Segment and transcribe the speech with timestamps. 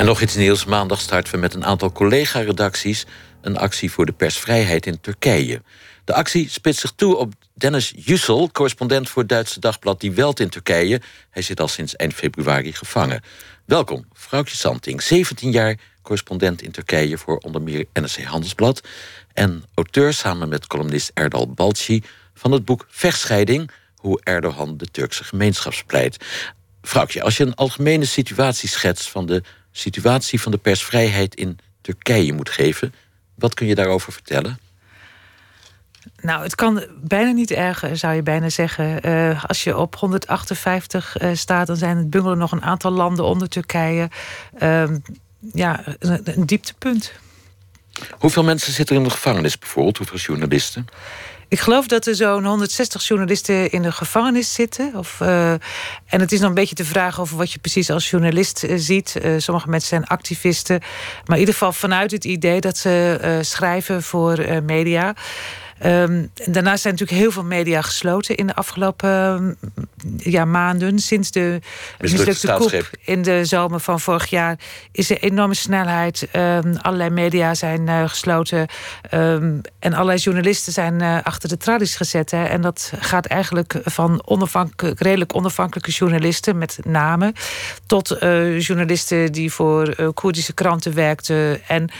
[0.00, 0.64] En nog iets nieuws.
[0.64, 3.06] Maandag starten we met een aantal collega-redacties...
[3.40, 5.62] een actie voor de persvrijheid in Turkije.
[6.04, 10.40] De actie spitst zich toe op Dennis Jussel, correspondent voor het Duitse dagblad Die Welt
[10.40, 11.00] in Turkije.
[11.30, 13.22] Hij zit al sinds eind februari gevangen.
[13.64, 18.80] Welkom, vrouwtje Santing, 17 jaar correspondent in Turkije voor onder meer NRC Handelsblad.
[19.32, 22.02] En auteur samen met columnist Erdal Balci
[22.34, 26.24] van het boek Vechtscheiding: Hoe Erdogan de Turkse gemeenschap splijt.
[26.82, 29.42] Vrouwtje, als je een algemene situatie schetst van de
[29.72, 32.94] situatie van de persvrijheid in Turkije moet geven,
[33.34, 34.58] wat kun je daarover vertellen?
[36.20, 39.08] Nou, het kan bijna niet erger, zou je bijna zeggen.
[39.08, 42.90] Uh, als je op 158 uh, eh, staat, dan zijn het bungelen nog een aantal
[42.90, 44.10] landen onder Turkije.
[44.62, 44.84] Uh,
[45.52, 47.12] ja, een, een, dieptepunt.
[48.10, 49.96] Hoeveel mensen zitten er in de gevangenis bijvoorbeeld?
[49.96, 50.86] Hoeveel journalisten?
[51.50, 54.94] Ik geloof dat er zo'n 160 journalisten in de gevangenis zitten.
[54.94, 55.60] Of, uh, en
[56.20, 59.16] het is nog een beetje de vraag over wat je precies als journalist uh, ziet.
[59.22, 60.80] Uh, sommige mensen zijn activisten.
[61.24, 65.14] Maar in ieder geval vanuit het idee dat ze schrijven voor media.
[65.86, 69.52] Um, daarnaast zijn natuurlijk heel veel media gesloten in de afgelopen ehm,
[70.16, 70.98] ja, maanden.
[70.98, 71.58] Sinds de
[71.98, 74.58] mislukte koep in de zomer van vorig jaar
[74.92, 76.28] is er enorme snelheid.
[76.36, 78.66] Um, allerlei media zijn uh, gesloten.
[79.78, 82.30] en allerlei journalisten zijn uh, achter de tralies gezet.
[82.30, 82.44] Hè.
[82.44, 87.34] En dat gaat eigenlijk van onafhankelijk, redelijk onafhankelijke journalisten met namen.
[87.86, 91.68] tot uh, journalisten die voor Koerdische kranten werkten.
[91.68, 91.90] En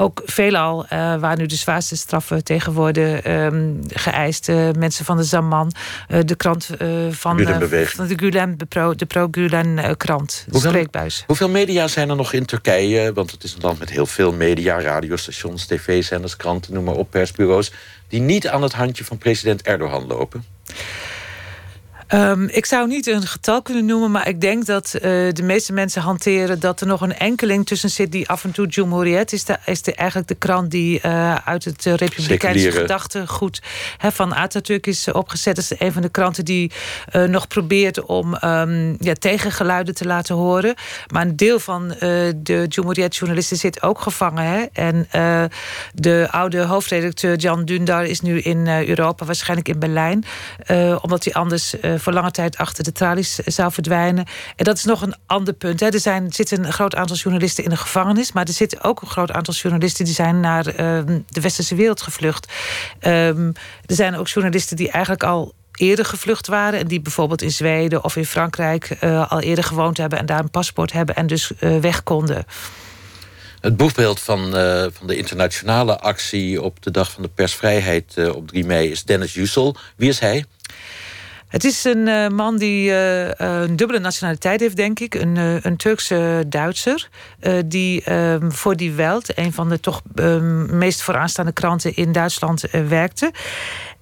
[0.00, 4.48] ook veelal waar nu de zwaarste straffen tegen worden um, geëist.
[4.78, 5.72] mensen van de Zaman,
[6.08, 6.78] uh, de krant uh,
[7.10, 7.46] van, uh,
[7.84, 8.58] van de Gulen,
[8.96, 11.24] de pro-Gulen krant, de hoeveel, spreekbuis.
[11.26, 13.12] Hoeveel media zijn er nog in Turkije?
[13.12, 17.10] Want het is een land met heel veel media, radiostations, tv-zenders, kranten, noem maar op,
[17.10, 17.72] persbureaus...
[18.08, 20.44] die niet aan het handje van president Erdogan lopen?
[22.14, 25.00] Um, ik zou niet een getal kunnen noemen, maar ik denk dat uh,
[25.32, 28.66] de meeste mensen hanteren dat er nog een enkeling tussen zit die af en toe
[28.66, 33.62] Jumhuriyet is, de, is de, eigenlijk de krant die uh, uit het uh, republikeinse gedachtegoed
[33.98, 35.56] van Atatürk is opgezet.
[35.56, 36.72] Dat is een van de kranten die
[37.26, 40.74] nog probeert om um, ja, tegengeluiden te laten horen.
[41.12, 41.88] Maar een deel van
[42.36, 44.44] de Jumhuriyet-journalisten zit ook gevangen.
[44.44, 44.64] Hè?
[44.72, 45.08] En
[45.94, 50.24] de oude hoofdredacteur Jan Dündar is nu in Europa, waarschijnlijk in Berlijn,
[51.00, 54.24] omdat hij anders voor lange tijd achter de tralies zou verdwijnen.
[54.56, 55.80] En dat is nog een ander punt.
[55.80, 55.86] Hè.
[55.86, 59.08] Er, zijn, zitten een groot aantal journalisten in de gevangenis, maar er zitten ook een
[59.08, 62.52] groot aantal journalisten die zijn naar ehm, de westerse wereld gevlucht.
[63.00, 63.52] Um,
[63.86, 66.78] er zijn ook journalisten die eigenlijk al eerder gevlucht waren.
[66.78, 70.40] En die bijvoorbeeld in Zweden of in Frankrijk uh, al eerder gewoond hebben en daar
[70.40, 72.44] een paspoort hebben en dus uh, weg konden.
[73.60, 74.50] Het boekbeeld van,
[74.92, 79.34] van de internationale actie op de dag van de persvrijheid op 3 mei is Dennis
[79.34, 79.76] Jussel.
[79.96, 80.44] Wie is hij?
[81.50, 85.14] Het is een uh, man die uh, een dubbele nationaliteit heeft, denk ik.
[85.14, 87.08] Een, een Turkse Duitser.
[87.66, 92.64] die um, voor Die Welt, een van de toch um, meest vooraanstaande kranten in Duitsland,
[92.88, 93.32] werkte.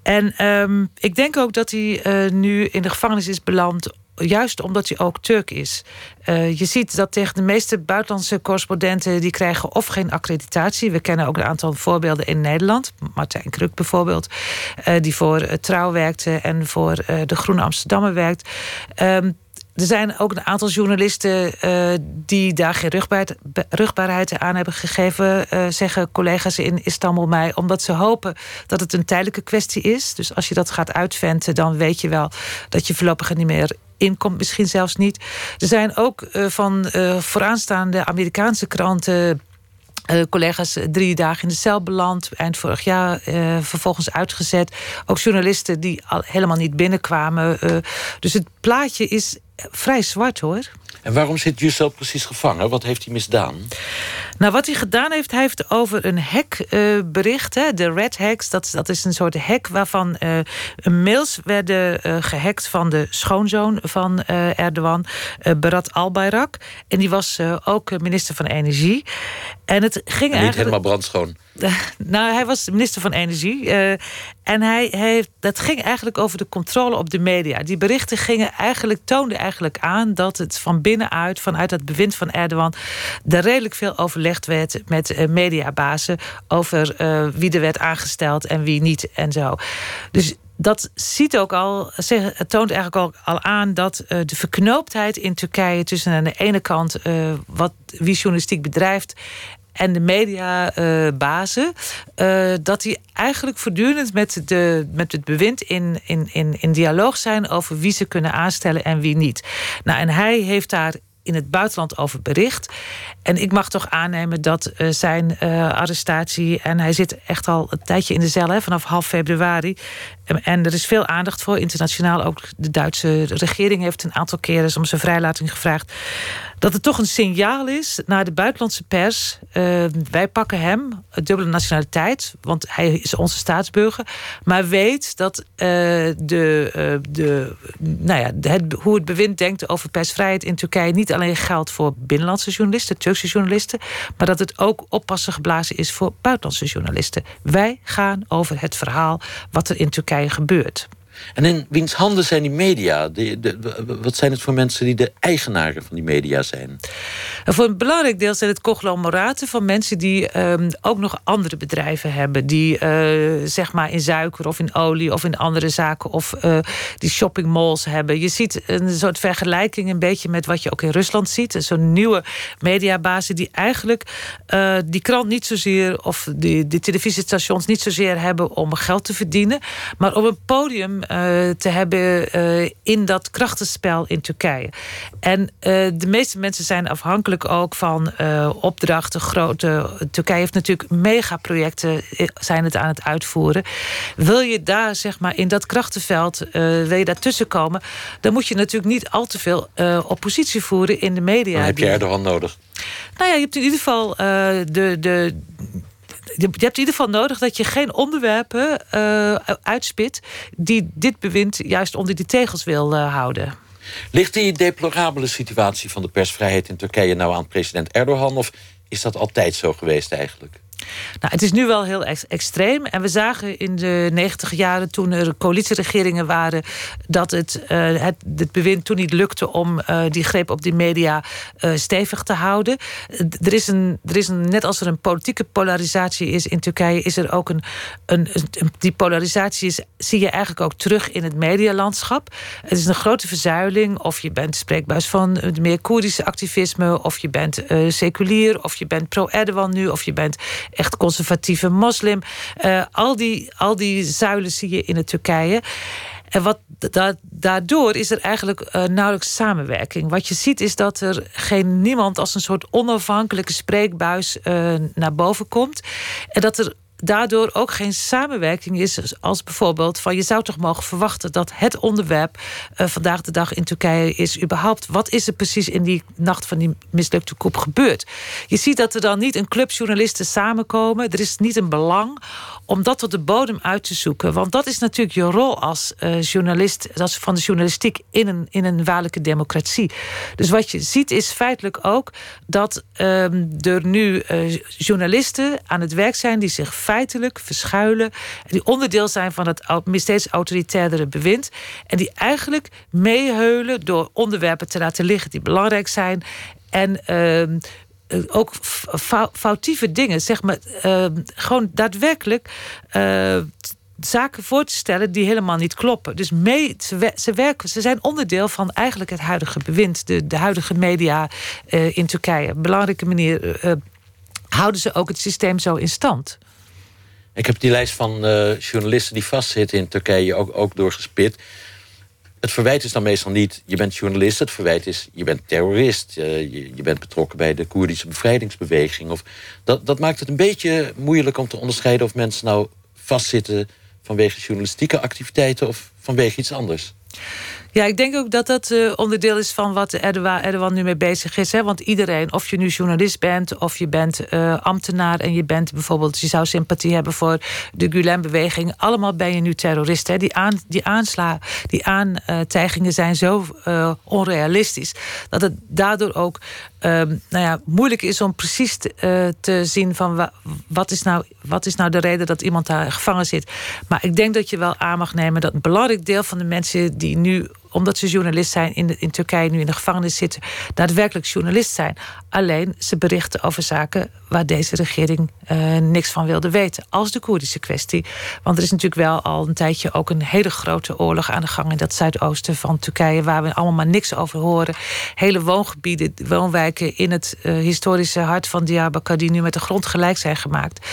[0.08, 4.88] En um, ik denk ook dat hij nu in de gevangenis is beland juist omdat
[4.88, 5.84] hij ook Turk is.
[6.26, 9.20] Uh, je ziet dat tegen de meeste buitenlandse correspondenten...
[9.20, 10.90] die krijgen of geen accreditatie.
[10.90, 12.92] We kennen ook een aantal voorbeelden in Nederland.
[13.14, 14.26] Martijn Kruk bijvoorbeeld,
[14.88, 16.30] uh, die voor Trouw werkte...
[16.30, 16.94] en voor
[17.26, 18.48] de Groene Amsterdammer werkt.
[19.02, 19.36] Um,
[19.78, 23.02] er zijn ook een aantal journalisten uh, die daar geen
[23.68, 28.34] rugbaarheid, aan hebben gegeven, uh, zeggen collega's in Istanbul mij, omdat ze hopen
[28.66, 30.14] dat het een tijdelijke kwestie is.
[30.14, 32.30] Dus als je dat gaat uitventen, dan weet je wel
[32.68, 35.24] dat je voorlopig er niet meer inkomt, misschien zelfs niet.
[35.58, 36.86] Er zijn ook uh, van
[37.18, 39.40] vooraanstaande Amerikaanse kranten.
[40.30, 43.20] Collega's drie dagen in de cel beland, eind vorig jaar
[43.60, 44.76] vervolgens uitgezet.
[45.06, 47.58] Ook journalisten die al helemaal niet binnenkwamen.
[48.20, 49.38] Dus het plaatje is
[49.70, 50.70] vrij zwart hoor.
[51.02, 52.68] En waarom zit Jussel precies gevangen?
[52.68, 53.54] Wat heeft hij misdaan?
[54.38, 57.54] Nou, wat hij gedaan heeft, hij heeft over een hack uh, bericht.
[57.54, 60.38] Hè, de Red Hacks, dat, dat is een soort hack waarvan uh,
[60.82, 65.04] mails werden uh, gehackt van de schoonzoon van Erdogan,
[65.56, 66.56] Berat Albayrak.
[66.88, 69.04] En die was ook minister van Energie.
[69.64, 70.56] En het ging en niet eigenlijk...
[70.56, 71.36] helemaal brandschoon.
[72.14, 73.70] nou, hij was minister van Energie.
[74.42, 77.62] En hij heeft, dat ging eigenlijk over de controle op de media.
[77.62, 82.30] Die berichten gingen eigenlijk, toonden eigenlijk aan dat het van binnenuit, vanuit het bewind van
[82.30, 82.72] Erdogan,
[83.28, 88.62] er redelijk veel overlegd werd met uh, mediabazen over uh, wie er werd aangesteld en
[88.62, 89.54] wie niet en zo.
[90.10, 95.16] Dus dat ziet ook al, het toont eigenlijk ook al aan dat uh, de verknooptheid
[95.16, 96.96] in Turkije tussen aan de ene kant
[97.46, 99.14] wat wie journalistiek bedrijft
[99.78, 101.72] en de mediabazen,
[102.16, 107.16] uh, dat die eigenlijk voortdurend met, de, met het bewind in, in, in, in dialoog
[107.16, 109.44] zijn over wie ze kunnen aanstellen en wie niet.
[109.84, 112.72] Nou, en hij heeft daar in het buitenland over bericht.
[113.22, 115.38] En ik mag toch aannemen dat zijn
[115.72, 116.60] arrestatie.
[116.62, 119.76] En hij zit echt al een tijdje in de cel, hè, vanaf half februari.
[120.36, 121.58] En er is veel aandacht voor.
[121.58, 125.92] Internationaal ook de Duitse regering heeft een aantal keren om zijn vrijlating gevraagd.
[126.58, 129.38] Dat het toch een signaal is naar de buitenlandse pers.
[129.52, 134.06] Uh, wij pakken hem, dubbele nationaliteit, want hij is onze staatsburger.
[134.44, 139.90] Maar weet dat uh, de, uh, de, nou ja, het, hoe het bewind denkt over
[139.90, 143.78] persvrijheid in Turkije niet alleen geldt voor binnenlandse journalisten, Turkse journalisten,
[144.16, 147.24] maar dat het ook oppassen geblazen is voor buitenlandse journalisten.
[147.42, 149.20] Wij gaan over het verhaal
[149.50, 150.88] wat er in Turkije gebeurt.
[151.34, 153.08] En in wiens handen zijn die media?
[153.08, 153.58] De, de,
[154.02, 156.80] wat zijn het voor mensen die de eigenaren van die media zijn?
[157.44, 162.12] voor een belangrijk deel zijn het conglomeraten van mensen die um, ook nog andere bedrijven
[162.12, 162.46] hebben.
[162.46, 166.58] Die uh, zeg maar in suiker of in olie of in andere zaken of uh,
[166.96, 168.20] die shoppingmalls hebben.
[168.20, 171.56] Je ziet een soort vergelijking een beetje met wat je ook in Rusland ziet.
[171.58, 172.24] Zo'n nieuwe
[172.60, 174.02] mediabazen die eigenlijk
[174.54, 179.14] uh, die krant niet zozeer of die, die televisiestations niet zozeer hebben om geld te
[179.14, 179.58] verdienen,
[179.98, 181.02] maar om een podium
[181.58, 184.70] te hebben uh, in dat krachtenspel in Turkije.
[185.20, 185.48] En uh,
[185.94, 188.12] de meeste mensen zijn afhankelijk ook van
[188.60, 189.90] opdrachten, grote.
[190.10, 192.02] Turkije heeft natuurlijk megaprojecten,
[192.40, 193.62] zijn het aan het uitvoeren.
[194.16, 197.80] Wil je daar, zeg maar, in dat krachtenveld, wil je daartussen komen,
[198.20, 199.68] dan moet je natuurlijk niet al te veel
[200.06, 201.56] oppositie voeren in de media.
[201.56, 202.56] Dan heb je Erdogan nodig.
[203.16, 205.38] Nou ja, je hebt in ieder geval de, de,
[206.36, 210.20] je hebt in ieder geval nodig dat je geen onderwerpen uh, uitspit
[210.56, 213.54] die dit bewind juist onder die tegels wil uh, houden.
[214.10, 218.52] Ligt die deplorabele situatie van de persvrijheid in Turkije nou aan president Erdogan of
[218.88, 220.60] is dat altijd zo geweest eigenlijk?
[221.20, 222.84] Nou, het is nu wel heel extreem.
[222.84, 226.62] En we zagen in de negentig jaren, toen er coalitieregeringen waren,
[227.06, 227.68] dat het, uh,
[228.00, 231.24] het, het bewind toen niet lukte om uh, die greep op die media
[231.60, 232.76] uh, stevig te houden.
[233.40, 237.02] er is een, er is een, net als er een politieke polarisatie is in Turkije,
[237.02, 237.62] is er ook een.
[238.06, 242.34] een, een die polarisatie is, zie je eigenlijk ook terug in het medialandschap.
[242.62, 243.98] Het is een grote verzuiling.
[243.98, 249.08] Of je bent spreekbuis van meer Koerdische activisme, of je bent seculier, of je bent
[249.08, 250.36] pro-Erdogan nu, of je bent
[250.78, 252.20] echt conservatieve moslim.
[252.64, 255.62] Uh, al, die, al die zuilen zie je in het Turkije.
[256.28, 260.10] En wat da daardoor is er eigenlijk uh, nauwelijks samenwerking.
[260.10, 265.14] Wat je ziet is dat er geen niemand als een soort onafhankelijke spreekbuis uh, naar
[265.14, 265.80] boven komt.
[266.28, 269.20] En dat er daardoor ook geen samenwerking is.
[269.20, 272.38] Als bijvoorbeeld van je zou toch mogen verwachten dat het onderwerp
[272.76, 274.86] uh, vandaag de dag in Turkije is überhaupt.
[274.86, 278.06] Wat is er precies in die nacht van die mislukte koep gebeurd?
[278.46, 281.10] Je ziet dat er dan niet een club journalisten samenkomen.
[281.10, 282.22] Er is niet een belang
[282.64, 284.32] om dat tot de bodem uit te zoeken.
[284.32, 288.46] Want dat is natuurlijk je rol als uh, journalist, als van de journalistiek in een,
[288.50, 289.90] in een waarlijke democratie.
[290.34, 292.12] Dus wat je ziet is feitelijk ook
[292.46, 293.22] dat uh,
[293.66, 298.10] er nu uh, journalisten aan het werk zijn die zich feitelijk verschuilen.
[298.46, 299.62] Die onderdeel zijn van het
[299.92, 301.50] steeds autoritairdere bewind.
[301.86, 306.22] En die eigenlijk meeheulen door onderwerpen te laten liggen die belangrijk zijn.
[306.70, 307.58] En ehm,
[308.06, 308.52] eh, ook
[309.32, 312.50] foutieve dingen, zeg maar, ehm, gewoon daadwerkelijk
[312.96, 313.38] uh,
[314.00, 316.16] zaken voor te stellen die helemaal niet kloppen.
[316.16, 316.76] Dus mee,
[317.14, 321.30] ze, werken, ze zijn onderdeel van eigenlijk het huidige bewind, de, de huidige media
[321.70, 322.50] uh, in Turkije.
[322.52, 323.60] Op belangrijke manier
[324.48, 326.38] houden ze ook het systeem zo in stand.
[327.38, 331.36] Ik heb die lijst van uh, journalisten die vastzitten in Turkije ook, ook doorgespit.
[332.40, 334.38] Het verwijt is dan meestal niet, je bent journalist.
[334.38, 336.14] Het verwijt is, je bent terrorist.
[336.18, 339.10] Uh, je, je, bent betrokken bij de Koerdische bevrijdingsbeweging.
[339.10, 339.22] Of,
[339.64, 342.06] dat, dat maakt het een beetje moeilijk om te onderscheiden...
[342.06, 343.68] of mensen nou vastzitten
[344.02, 345.68] vanwege journalistieke activiteiten...
[345.68, 346.94] of vanwege iets anders.
[347.72, 351.36] Ja, ik denk ook dat dat uh, onderdeel is van wat Erdogan, nu mee bezig
[351.36, 351.52] is.
[351.52, 351.62] Hè?
[351.62, 355.72] Want iedereen, of je nu journalist bent, of je bent uh, ambtenaar en je bent
[355.72, 357.38] bijvoorbeeld, je zou sympathie hebben voor
[357.72, 360.08] de Gulen-beweging, allemaal ben je nu terrorist.
[360.08, 360.16] Hè?
[360.16, 364.94] Die, aan, die aansla, die aantijgingen zijn zo uh, onrealistisch
[365.28, 366.38] dat het daardoor ook
[366.80, 370.30] um, nou ja, moeilijk is om precies te, te zien van
[370.66, 373.50] wat is, nou, wat is nou de reden dat iemand daar gevangen zit.
[373.88, 376.44] Maar ik denk dat je wel aan mag nemen dat een belangrijk deel van de
[376.44, 380.42] mensen die nu omdat ze journalist zijn in, in Turkije nu in de gevangenis zitten,
[380.74, 381.96] daadwerkelijk journalist zijn.
[382.28, 386.86] Alleen ze berichten over zaken waar deze regering uh, niks van wilde weten.
[386.88, 388.04] Als de Koerdische kwestie.
[388.42, 391.46] Want er is natuurlijk wel al een tijdje ook een hele grote oorlog aan de
[391.46, 394.74] gang in dat zuidoosten van Turkije, waar we allemaal maar niks over horen.
[395.14, 399.86] Hele woongebieden, woonwijken in het uh, historische hart van Diyarbakir, die nu met de grond
[399.86, 400.86] gelijk zijn gemaakt.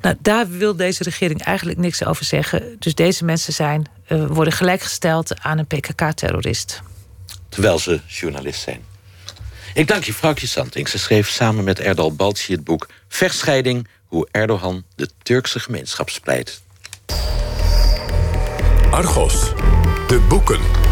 [0.00, 2.76] Nou, daar wil deze regering eigenlijk niks over zeggen.
[2.78, 6.82] Dus deze mensen zijn, uh, worden gelijkgesteld aan een PKK-terrorist.
[7.48, 8.84] Terwijl ze journalist zijn.
[9.74, 10.88] Ik dank je, vrouwtje Santing.
[10.88, 13.88] Ze schreef samen met Erdal Balci het boek Vechtscheiding...
[14.04, 16.60] hoe Erdogan de Turkse gemeenschap splijt.
[18.90, 19.52] Argos,
[20.06, 20.87] de boeken.